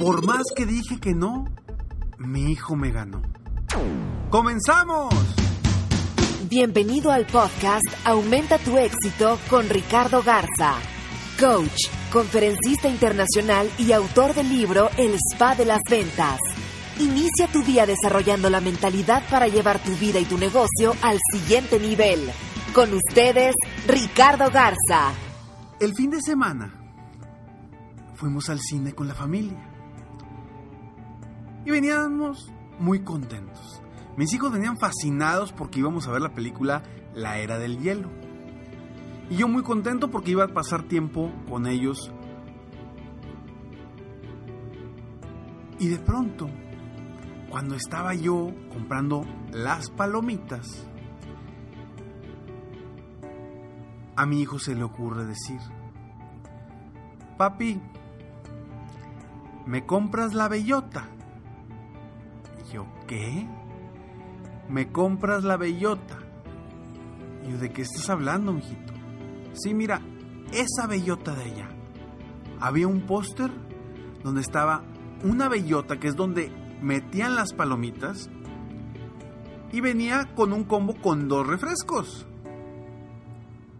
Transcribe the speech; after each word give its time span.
Por 0.00 0.24
más 0.24 0.44
que 0.56 0.64
dije 0.64 0.98
que 0.98 1.12
no, 1.12 1.44
mi 2.16 2.50
hijo 2.52 2.74
me 2.74 2.90
ganó. 2.90 3.20
¡Comenzamos! 4.30 5.12
Bienvenido 6.48 7.12
al 7.12 7.26
podcast 7.26 7.84
Aumenta 8.06 8.56
tu 8.56 8.78
éxito 8.78 9.38
con 9.50 9.68
Ricardo 9.68 10.22
Garza, 10.22 10.76
coach, 11.38 11.90
conferencista 12.10 12.88
internacional 12.88 13.70
y 13.76 13.92
autor 13.92 14.32
del 14.32 14.48
libro 14.48 14.88
El 14.96 15.18
Spa 15.34 15.54
de 15.54 15.66
las 15.66 15.82
Ventas. 15.90 16.40
Inicia 16.98 17.48
tu 17.52 17.62
día 17.62 17.84
desarrollando 17.84 18.48
la 18.48 18.62
mentalidad 18.62 19.22
para 19.28 19.48
llevar 19.48 19.82
tu 19.82 19.94
vida 19.96 20.18
y 20.18 20.24
tu 20.24 20.38
negocio 20.38 20.94
al 21.02 21.18
siguiente 21.30 21.78
nivel. 21.78 22.20
Con 22.74 22.90
ustedes, 22.94 23.54
Ricardo 23.86 24.50
Garza. 24.50 25.12
El 25.78 25.94
fin 25.94 26.08
de 26.08 26.22
semana 26.22 26.72
fuimos 28.14 28.48
al 28.48 28.60
cine 28.60 28.94
con 28.94 29.06
la 29.06 29.14
familia. 29.14 29.69
Y 31.64 31.70
veníamos 31.70 32.50
muy 32.78 33.00
contentos. 33.00 33.82
Mis 34.16 34.32
hijos 34.32 34.52
venían 34.52 34.78
fascinados 34.78 35.52
porque 35.52 35.80
íbamos 35.80 36.06
a 36.06 36.12
ver 36.12 36.22
la 36.22 36.34
película 36.34 36.82
La 37.14 37.38
Era 37.38 37.58
del 37.58 37.78
Hielo. 37.78 38.08
Y 39.30 39.36
yo 39.36 39.48
muy 39.48 39.62
contento 39.62 40.10
porque 40.10 40.32
iba 40.32 40.44
a 40.44 40.48
pasar 40.48 40.82
tiempo 40.82 41.30
con 41.48 41.66
ellos. 41.66 42.12
Y 45.78 45.88
de 45.88 45.98
pronto, 45.98 46.48
cuando 47.48 47.74
estaba 47.74 48.14
yo 48.14 48.52
comprando 48.72 49.24
las 49.52 49.88
palomitas, 49.90 50.86
a 54.16 54.26
mi 54.26 54.40
hijo 54.42 54.58
se 54.58 54.74
le 54.74 54.82
ocurre 54.82 55.24
decir, 55.24 55.60
papi, 57.38 57.80
¿me 59.64 59.86
compras 59.86 60.34
la 60.34 60.48
bellota? 60.48 61.08
¿Qué? 63.06 63.46
¿Me 64.68 64.90
compras 64.92 65.44
la 65.44 65.56
bellota? 65.56 66.18
Y 67.44 67.52
yo, 67.52 67.58
¿de 67.58 67.72
qué 67.72 67.82
estás 67.82 68.08
hablando, 68.10 68.52
mijito? 68.52 68.92
Sí, 69.54 69.74
mira, 69.74 70.00
esa 70.52 70.86
bellota 70.86 71.34
de 71.34 71.44
allá. 71.44 71.68
Había 72.60 72.86
un 72.86 73.02
póster 73.02 73.50
donde 74.22 74.40
estaba 74.40 74.84
una 75.24 75.48
bellota, 75.48 75.98
que 75.98 76.08
es 76.08 76.16
donde 76.16 76.50
metían 76.80 77.34
las 77.34 77.52
palomitas, 77.52 78.30
y 79.72 79.80
venía 79.80 80.34
con 80.34 80.52
un 80.52 80.64
combo 80.64 80.94
con 80.94 81.28
dos 81.28 81.46
refrescos. 81.46 82.26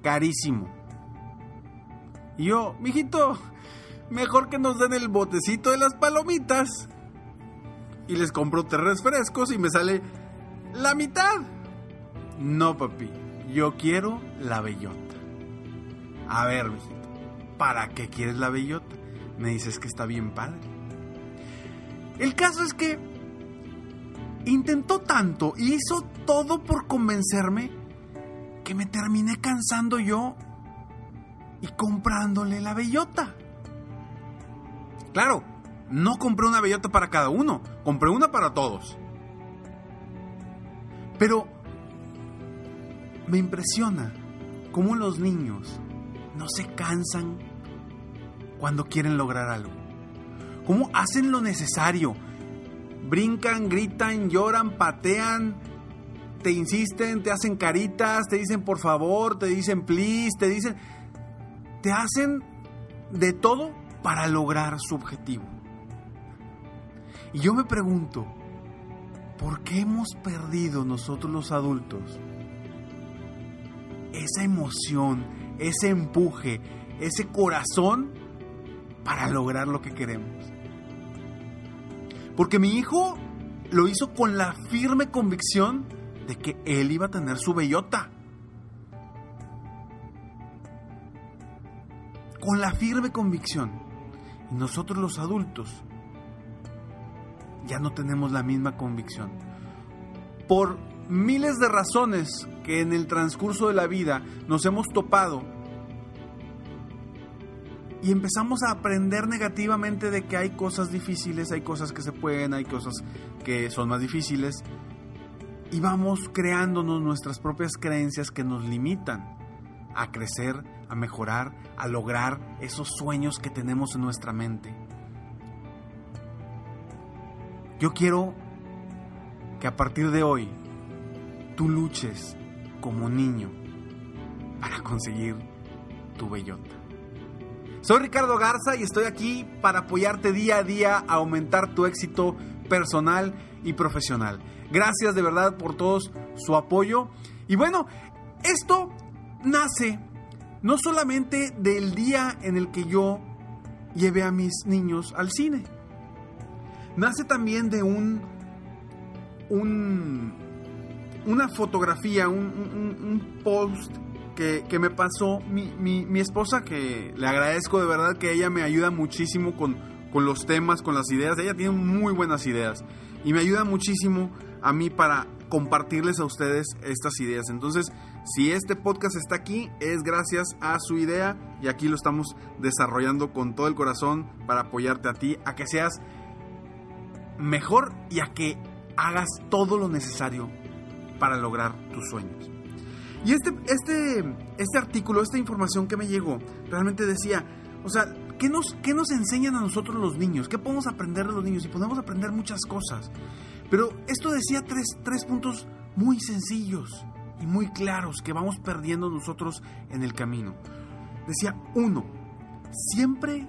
Carísimo. 0.02 0.68
Y 2.38 2.46
yo, 2.46 2.74
mijito, 2.80 3.38
mejor 4.08 4.48
que 4.48 4.58
nos 4.58 4.78
den 4.78 4.94
el 4.94 5.08
botecito 5.08 5.70
de 5.70 5.78
las 5.78 5.94
palomitas. 5.94 6.88
Y 8.10 8.16
les 8.16 8.32
compro 8.32 8.65
tres 8.65 8.81
refrescos 8.81 9.53
y 9.53 9.59
me 9.59 9.71
sale 9.71 10.03
la 10.75 10.97
mitad. 10.97 11.43
No, 12.41 12.76
papi, 12.76 13.09
yo 13.54 13.76
quiero 13.76 14.21
la 14.41 14.60
bellota. 14.60 15.15
A 16.28 16.44
ver, 16.47 16.71
mijito, 16.71 17.09
¿para 17.56 17.91
qué 17.91 18.09
quieres 18.09 18.37
la 18.37 18.50
bellota? 18.50 18.97
Me 19.38 19.50
dices 19.50 19.78
que 19.78 19.87
está 19.87 20.06
bien 20.06 20.34
padre. 20.34 20.59
El 22.19 22.34
caso 22.34 22.65
es 22.65 22.75
que 22.75 22.98
intentó 24.44 25.03
tanto 25.03 25.53
y 25.56 25.75
hizo 25.75 26.03
todo 26.27 26.65
por 26.65 26.88
convencerme 26.88 27.71
que 28.65 28.75
me 28.75 28.87
terminé 28.87 29.37
cansando 29.41 30.00
yo 30.00 30.34
y 31.60 31.69
comprándole 31.69 32.60
la 32.60 32.75
bellota. 32.75 33.37
Claro, 35.12 35.44
no 35.90 36.18
compré 36.18 36.46
una 36.46 36.60
bellota 36.60 36.88
para 36.88 37.10
cada 37.10 37.28
uno, 37.28 37.62
compré 37.84 38.10
una 38.10 38.30
para 38.30 38.54
todos. 38.54 38.96
Pero 41.18 41.46
me 43.26 43.38
impresiona 43.38 44.12
cómo 44.72 44.94
los 44.94 45.18
niños 45.18 45.80
no 46.36 46.46
se 46.48 46.66
cansan 46.74 47.38
cuando 48.58 48.86
quieren 48.86 49.16
lograr 49.16 49.48
algo. 49.48 49.72
Cómo 50.66 50.90
hacen 50.92 51.32
lo 51.32 51.40
necesario. 51.40 52.14
Brincan, 53.08 53.68
gritan, 53.68 54.30
lloran, 54.30 54.76
patean, 54.76 55.56
te 56.42 56.52
insisten, 56.52 57.22
te 57.22 57.30
hacen 57.30 57.56
caritas, 57.56 58.26
te 58.28 58.36
dicen 58.36 58.62
por 58.62 58.78
favor, 58.78 59.38
te 59.38 59.46
dicen 59.46 59.84
please, 59.84 60.30
te 60.38 60.48
dicen... 60.48 60.76
Te 61.82 61.92
hacen 61.92 62.44
de 63.10 63.32
todo 63.32 63.72
para 64.02 64.26
lograr 64.26 64.76
su 64.78 64.94
objetivo. 64.94 65.59
Y 67.32 67.41
yo 67.41 67.54
me 67.54 67.64
pregunto, 67.64 68.26
¿por 69.38 69.60
qué 69.62 69.80
hemos 69.80 70.08
perdido 70.22 70.84
nosotros 70.84 71.32
los 71.32 71.52
adultos 71.52 72.18
esa 74.12 74.42
emoción, 74.42 75.24
ese 75.58 75.88
empuje, 75.88 76.60
ese 76.98 77.28
corazón 77.28 78.12
para 79.04 79.30
lograr 79.30 79.68
lo 79.68 79.80
que 79.80 79.92
queremos? 79.92 80.46
Porque 82.36 82.58
mi 82.58 82.76
hijo 82.76 83.16
lo 83.70 83.86
hizo 83.86 84.12
con 84.14 84.36
la 84.36 84.54
firme 84.68 85.10
convicción 85.10 85.86
de 86.26 86.36
que 86.36 86.56
él 86.64 86.91
iba 86.91 87.06
a 87.06 87.10
tener 87.10 87.38
su 87.38 87.54
bellota. 87.54 88.10
Con 92.41 92.60
la 92.60 92.72
firme 92.72 93.10
convicción. 93.10 93.70
Y 94.50 94.54
nosotros 94.54 94.98
los 94.98 95.18
adultos 95.18 95.84
ya 97.70 97.78
no 97.78 97.92
tenemos 97.92 98.32
la 98.32 98.42
misma 98.42 98.76
convicción. 98.76 99.31
Por 100.48 100.76
miles 101.08 101.58
de 101.58 101.69
razones 101.69 102.48
que 102.64 102.81
en 102.81 102.92
el 102.92 103.06
transcurso 103.06 103.69
de 103.69 103.75
la 103.75 103.86
vida 103.86 104.22
nos 104.48 104.66
hemos 104.66 104.88
topado 104.88 105.42
y 108.03 108.10
empezamos 108.10 108.62
a 108.64 108.72
aprender 108.72 109.28
negativamente 109.28 110.10
de 110.10 110.22
que 110.26 110.36
hay 110.36 110.50
cosas 110.50 110.91
difíciles, 110.91 111.53
hay 111.53 111.60
cosas 111.60 111.92
que 111.92 112.03
se 112.03 112.12
pueden, 112.12 112.54
hay 112.54 112.64
cosas 112.64 112.94
que 113.44 113.71
son 113.71 113.89
más 113.89 114.00
difíciles 114.00 114.65
y 115.71 115.78
vamos 115.78 116.28
creándonos 116.33 117.00
nuestras 117.00 117.39
propias 117.39 117.72
creencias 117.78 118.33
que 118.33 118.42
nos 118.42 118.65
limitan 118.65 119.39
a 119.94 120.10
crecer, 120.10 120.65
a 120.89 120.97
mejorar, 120.97 121.54
a 121.77 121.86
lograr 121.86 122.56
esos 122.60 122.89
sueños 122.97 123.39
que 123.39 123.50
tenemos 123.50 123.94
en 123.94 124.00
nuestra 124.00 124.33
mente. 124.33 124.74
Yo 127.80 127.94
quiero 127.94 128.34
que 129.59 129.66
a 129.66 129.74
partir 129.74 130.10
de 130.10 130.22
hoy 130.22 130.50
tú 131.56 131.66
luches 131.66 132.36
como 132.82 133.09
niño 133.09 133.50
para 134.60 134.82
conseguir 134.82 135.36
tu 136.18 136.28
bellota. 136.28 136.77
Soy 137.80 138.00
Ricardo 138.00 138.36
Garza 138.36 138.77
y 138.77 138.82
estoy 138.82 139.04
aquí 139.04 139.48
para 139.62 139.80
apoyarte 139.80 140.32
día 140.32 140.59
a 140.59 140.62
día 140.62 140.98
a 140.98 141.15
aumentar 141.15 141.74
tu 141.74 141.86
éxito 141.86 142.36
personal 142.68 143.34
y 143.65 143.72
profesional. 143.72 144.41
Gracias 144.71 145.15
de 145.15 145.22
verdad 145.22 145.56
por 145.56 145.74
todos 145.74 146.12
su 146.36 146.56
apoyo. 146.56 147.09
Y 147.48 147.56
bueno, 147.56 147.86
esto 148.44 148.91
nace 149.42 149.98
no 150.60 150.77
solamente 150.77 151.50
del 151.56 151.94
día 151.94 152.36
en 152.42 152.59
el 152.59 152.71
que 152.71 152.84
yo 152.84 153.21
llevé 153.94 154.22
a 154.22 154.30
mis 154.30 154.66
niños 154.66 155.15
al 155.16 155.30
cine. 155.30 155.79
Nace 156.97 157.25
también 157.25 157.71
de 157.71 157.83
un, 157.83 158.21
un 159.48 160.33
una 161.27 161.48
fotografía, 161.48 162.28
un, 162.28 163.41
post 163.45 163.92
que, 164.37 164.78
me 164.78 164.91
pasó 164.91 165.41
mi, 165.41 165.71
mi, 165.77 166.21
esposa, 166.21 166.63
que 166.63 167.13
le 167.16 167.27
agradezco 167.27 167.78
de 167.78 167.87
verdad 167.87 168.16
que 168.16 168.33
ella 168.33 168.48
me 168.48 168.63
ayuda 168.63 168.91
muchísimo 168.91 169.54
con, 169.54 169.77
con 170.13 170.25
los 170.25 170.47
temas, 170.47 170.83
con 170.83 170.95
las 170.95 171.10
ideas. 171.10 171.39
Ella 171.39 171.54
tiene 171.54 171.72
muy 171.72 172.15
buenas 172.15 172.47
ideas 172.47 172.84
y 173.25 173.33
me 173.33 173.41
ayuda 173.41 173.65
muchísimo 173.65 174.31
a 174.63 174.72
mí 174.72 174.89
para 174.89 175.27
compartirles 175.51 176.21
a 176.21 176.25
ustedes 176.25 176.66
estas 176.83 177.21
ideas. 177.21 177.51
Entonces, 177.51 177.92
si 178.25 178.51
este 178.51 178.77
podcast 178.77 179.16
está 179.16 179.34
aquí, 179.34 179.69
es 179.81 180.03
gracias 180.03 180.47
a 180.60 180.78
su 180.78 180.97
idea 180.97 181.37
y 181.60 181.69
aquí 181.69 181.89
lo 181.89 181.97
estamos 181.97 182.34
desarrollando 182.59 183.33
con 183.33 183.54
todo 183.54 183.66
el 183.66 183.75
corazón 183.75 184.31
para 184.47 184.63
apoyarte 184.63 185.09
a 185.09 185.15
ti, 185.15 185.37
a 185.45 185.54
que 185.54 185.66
seas 185.66 186.01
mejor 187.41 187.92
y 188.10 188.21
a 188.21 188.33
que 188.34 188.57
hagas 188.97 189.28
todo 189.48 189.78
lo 189.78 189.89
necesario 189.89 190.51
para 191.19 191.37
lograr 191.37 191.75
tus 191.92 192.09
sueños. 192.10 192.51
Y 193.25 193.33
este, 193.33 193.51
este, 193.66 194.19
este 194.57 194.78
artículo, 194.78 195.22
esta 195.22 195.39
información 195.39 195.87
que 195.87 195.97
me 195.97 196.07
llegó, 196.07 196.39
realmente 196.71 197.04
decía, 197.04 197.45
o 197.84 197.89
sea, 197.89 198.07
¿qué 198.39 198.48
nos, 198.48 198.75
¿qué 198.83 198.95
nos 198.95 199.10
enseñan 199.10 199.54
a 199.57 199.60
nosotros 199.60 199.97
los 199.97 200.16
niños? 200.16 200.48
¿Qué 200.48 200.59
podemos 200.59 200.87
aprender 200.87 201.27
de 201.27 201.34
los 201.34 201.45
niños? 201.45 201.65
Y 201.65 201.69
podemos 201.69 201.98
aprender 201.98 202.33
muchas 202.33 202.60
cosas. 202.63 203.10
Pero 203.71 203.91
esto 204.07 204.31
decía 204.31 204.63
tres, 204.63 204.87
tres 205.04 205.25
puntos 205.25 205.66
muy 205.97 206.19
sencillos 206.19 207.04
y 207.41 207.47
muy 207.47 207.71
claros 207.72 208.16
que 208.25 208.33
vamos 208.33 208.59
perdiendo 208.59 209.10
nosotros 209.10 209.63
en 209.91 210.03
el 210.03 210.15
camino. 210.15 210.54
Decía, 211.27 211.54
uno, 211.75 212.04
siempre 212.72 213.47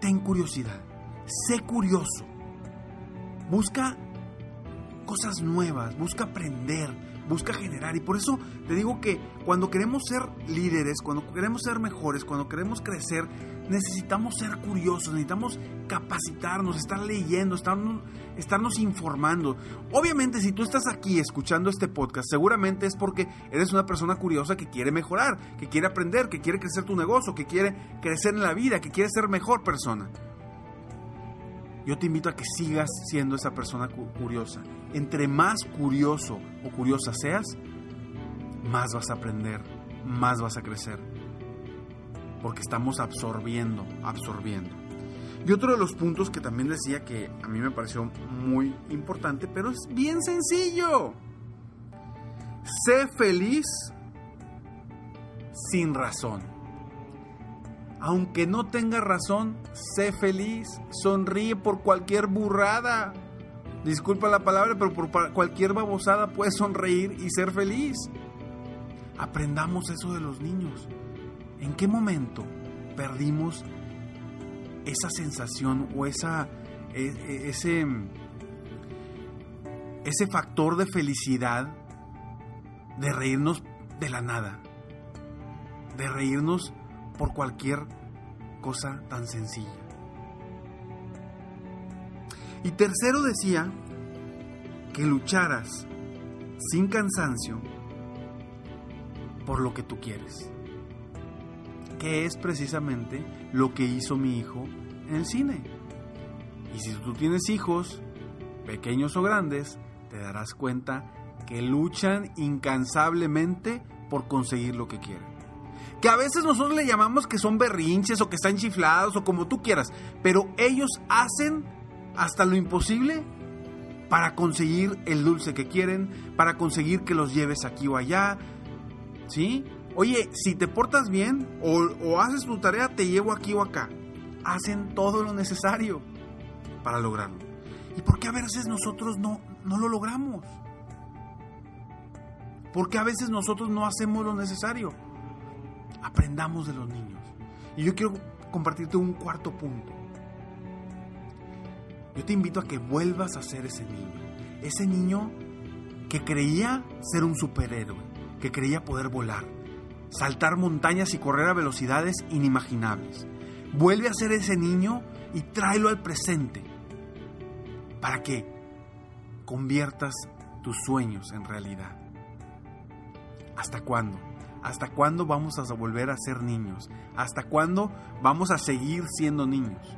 ten 0.00 0.18
curiosidad, 0.20 0.80
sé 1.46 1.60
curioso, 1.60 2.26
busca 3.50 3.96
cosas 5.06 5.42
nuevas, 5.42 5.98
busca 5.98 6.24
aprender, 6.24 6.88
busca 7.28 7.52
generar. 7.52 7.96
Y 7.96 8.00
por 8.00 8.16
eso 8.16 8.38
te 8.68 8.74
digo 8.74 9.00
que 9.00 9.20
cuando 9.44 9.70
queremos 9.70 10.04
ser 10.08 10.22
líderes, 10.46 11.00
cuando 11.02 11.26
queremos 11.32 11.62
ser 11.62 11.80
mejores, 11.80 12.24
cuando 12.24 12.48
queremos 12.48 12.80
crecer, 12.80 13.26
necesitamos 13.68 14.36
ser 14.36 14.58
curiosos, 14.58 15.12
necesitamos 15.12 15.58
capacitarnos, 15.88 16.76
estar 16.76 17.00
leyendo, 17.00 17.54
estarnos, 17.56 18.78
informando. 18.78 19.56
Obviamente 19.92 20.40
si 20.40 20.52
tú 20.52 20.62
estás 20.62 20.86
aquí 20.88 21.18
escuchando 21.18 21.70
este 21.70 21.88
podcast, 21.88 22.28
seguramente 22.30 22.86
es 22.86 22.96
porque 22.96 23.26
eres 23.50 23.72
una 23.72 23.86
persona 23.86 24.16
curiosa 24.16 24.56
que 24.56 24.68
quiere 24.68 24.92
mejorar, 24.92 25.56
que 25.56 25.68
quiere 25.68 25.88
aprender, 25.88 26.28
que 26.28 26.40
quiere 26.40 26.58
crecer 26.58 26.84
tu 26.84 26.94
negocio, 26.94 27.34
que 27.34 27.46
quiere 27.46 27.98
crecer 28.02 28.34
en 28.34 28.42
la 28.42 28.54
vida, 28.54 28.80
que 28.80 28.90
quiere 28.90 29.08
ser 29.10 29.28
mejor 29.28 29.62
persona. 29.62 30.10
Yo 31.90 31.98
te 31.98 32.06
invito 32.06 32.28
a 32.28 32.36
que 32.36 32.44
sigas 32.44 32.88
siendo 33.10 33.34
esa 33.34 33.50
persona 33.50 33.88
curiosa 33.88 34.62
entre 34.94 35.26
más 35.26 35.64
curioso 35.76 36.38
o 36.64 36.70
curiosa 36.70 37.10
seas, 37.12 37.44
más 38.62 38.92
vas 38.94 39.10
a 39.10 39.14
aprender, 39.14 39.60
más 40.06 40.40
vas 40.40 40.56
a 40.56 40.62
crecer. 40.62 41.00
Porque 42.42 42.60
estamos 42.60 43.00
absorbiendo, 43.00 43.84
absorbiendo. 44.04 44.70
Y 45.44 45.50
otro 45.50 45.72
de 45.72 45.78
los 45.78 45.92
puntos 45.94 46.30
que 46.30 46.40
también 46.40 46.68
decía 46.68 47.04
que 47.04 47.28
a 47.42 47.48
mí 47.48 47.58
me 47.58 47.72
pareció 47.72 48.04
muy 48.04 48.72
importante, 48.90 49.48
pero 49.48 49.70
es 49.70 49.88
bien 49.92 50.22
sencillo. 50.22 51.12
Sé 52.86 53.08
feliz 53.18 53.66
sin 55.72 55.92
razón. 55.92 56.59
Aunque 58.00 58.46
no 58.46 58.66
tengas 58.66 59.04
razón, 59.04 59.58
sé 59.72 60.12
feliz, 60.12 60.68
sonríe 60.90 61.54
por 61.54 61.82
cualquier 61.82 62.26
burrada. 62.26 63.12
Disculpa 63.84 64.28
la 64.28 64.40
palabra, 64.40 64.74
pero 64.78 64.92
por 64.92 65.32
cualquier 65.32 65.74
babosada 65.74 66.28
puedes 66.28 66.56
sonreír 66.56 67.12
y 67.20 67.30
ser 67.30 67.50
feliz. 67.52 67.96
Aprendamos 69.18 69.90
eso 69.90 70.14
de 70.14 70.20
los 70.20 70.40
niños. 70.40 70.88
¿En 71.60 71.74
qué 71.74 71.86
momento 71.86 72.42
perdimos 72.96 73.64
esa 74.86 75.10
sensación 75.10 75.90
o 75.94 76.06
esa, 76.06 76.48
e, 76.94 77.02
e, 77.02 77.48
ese, 77.50 77.86
ese 80.06 80.26
factor 80.32 80.76
de 80.76 80.86
felicidad 80.86 81.68
de 82.98 83.12
reírnos 83.12 83.62
de 83.98 84.08
la 84.08 84.22
nada? 84.22 84.58
De 85.98 86.08
reírnos 86.08 86.72
por 87.20 87.34
cualquier 87.34 87.80
cosa 88.62 89.02
tan 89.10 89.28
sencilla. 89.28 89.68
Y 92.64 92.70
tercero 92.70 93.20
decía 93.20 93.70
que 94.94 95.04
lucharas 95.04 95.86
sin 96.70 96.88
cansancio 96.88 97.60
por 99.44 99.60
lo 99.60 99.74
que 99.74 99.82
tú 99.82 100.00
quieres. 100.00 100.50
Que 101.98 102.24
es 102.24 102.38
precisamente 102.38 103.22
lo 103.52 103.74
que 103.74 103.84
hizo 103.84 104.16
mi 104.16 104.38
hijo 104.38 104.64
en 105.06 105.16
el 105.16 105.26
cine. 105.26 105.62
Y 106.74 106.78
si 106.78 106.94
tú 106.94 107.12
tienes 107.12 107.50
hijos, 107.50 108.00
pequeños 108.64 109.14
o 109.18 109.22
grandes, 109.22 109.78
te 110.08 110.16
darás 110.16 110.54
cuenta 110.54 111.12
que 111.46 111.60
luchan 111.60 112.32
incansablemente 112.38 113.82
por 114.08 114.26
conseguir 114.26 114.74
lo 114.74 114.88
que 114.88 115.00
quieren. 115.00 115.29
Que 116.00 116.08
a 116.08 116.16
veces 116.16 116.44
nosotros 116.44 116.74
le 116.74 116.86
llamamos 116.86 117.26
que 117.26 117.38
son 117.38 117.58
berrinches 117.58 118.20
o 118.20 118.28
que 118.28 118.36
están 118.36 118.56
chiflados 118.56 119.16
o 119.16 119.24
como 119.24 119.48
tú 119.48 119.62
quieras, 119.62 119.92
pero 120.22 120.48
ellos 120.56 120.90
hacen 121.08 121.64
hasta 122.16 122.44
lo 122.44 122.56
imposible 122.56 123.22
para 124.08 124.34
conseguir 124.34 124.98
el 125.06 125.24
dulce 125.24 125.54
que 125.54 125.68
quieren, 125.68 126.34
para 126.36 126.58
conseguir 126.58 127.02
que 127.02 127.14
los 127.14 127.32
lleves 127.32 127.64
aquí 127.64 127.86
o 127.86 127.96
allá. 127.96 128.38
¿Sí? 129.28 129.64
Oye, 129.94 130.28
si 130.32 130.54
te 130.54 130.68
portas 130.68 131.08
bien 131.08 131.48
o, 131.62 132.20
haces 132.20 132.44
tu 132.44 132.58
tarea, 132.58 132.88
te 132.88 133.06
llevo 133.06 133.32
aquí 133.32 133.54
o 133.54 133.62
acá. 133.62 133.88
Hacen 134.44 134.94
todo 134.94 135.22
lo 135.22 135.32
necesario 135.32 136.00
para 136.82 137.00
lograrlo. 137.00 137.38
¿Y 137.96 138.02
por 138.02 138.18
qué 138.18 138.28
a 138.28 138.32
veces 138.32 138.66
nosotros 138.66 139.18
no, 139.18 139.40
no 139.64 139.78
lo 139.78 139.88
logramos? 139.88 140.44
¿Por 142.72 142.88
qué 142.88 142.98
a 142.98 143.04
veces 143.04 143.30
nosotros 143.30 143.68
no 143.68 143.86
hacemos 143.86 144.24
lo 144.24 144.34
necesario? 144.34 144.92
Aprendamos 146.02 146.66
de 146.66 146.74
los 146.74 146.88
niños. 146.88 147.20
Y 147.76 147.84
yo 147.84 147.94
quiero 147.94 148.14
compartirte 148.50 148.96
un 148.96 149.12
cuarto 149.14 149.52
punto. 149.52 149.92
Yo 152.16 152.24
te 152.24 152.32
invito 152.32 152.60
a 152.60 152.64
que 152.64 152.78
vuelvas 152.78 153.36
a 153.36 153.42
ser 153.42 153.66
ese 153.66 153.84
niño. 153.84 154.20
Ese 154.62 154.86
niño 154.86 155.30
que 156.08 156.24
creía 156.24 156.84
ser 157.00 157.24
un 157.24 157.36
superhéroe, 157.36 158.00
que 158.40 158.50
creía 158.50 158.84
poder 158.84 159.08
volar, 159.08 159.44
saltar 160.10 160.56
montañas 160.56 161.14
y 161.14 161.18
correr 161.18 161.48
a 161.48 161.54
velocidades 161.54 162.16
inimaginables. 162.30 163.26
Vuelve 163.72 164.08
a 164.08 164.14
ser 164.14 164.32
ese 164.32 164.56
niño 164.56 165.02
y 165.32 165.42
tráelo 165.42 165.88
al 165.88 166.02
presente 166.02 166.64
para 168.00 168.22
que 168.22 168.44
conviertas 169.44 170.14
tus 170.62 170.76
sueños 170.84 171.32
en 171.32 171.44
realidad. 171.44 171.96
¿Hasta 173.56 173.80
cuándo? 173.80 174.29
¿Hasta 174.62 174.88
cuándo 174.88 175.24
vamos 175.24 175.54
a 175.58 175.74
volver 175.74 176.10
a 176.10 176.16
ser 176.18 176.42
niños? 176.42 176.90
¿Hasta 177.16 177.44
cuándo 177.44 177.90
vamos 178.22 178.50
a 178.50 178.58
seguir 178.58 179.04
siendo 179.08 179.46
niños? 179.46 179.96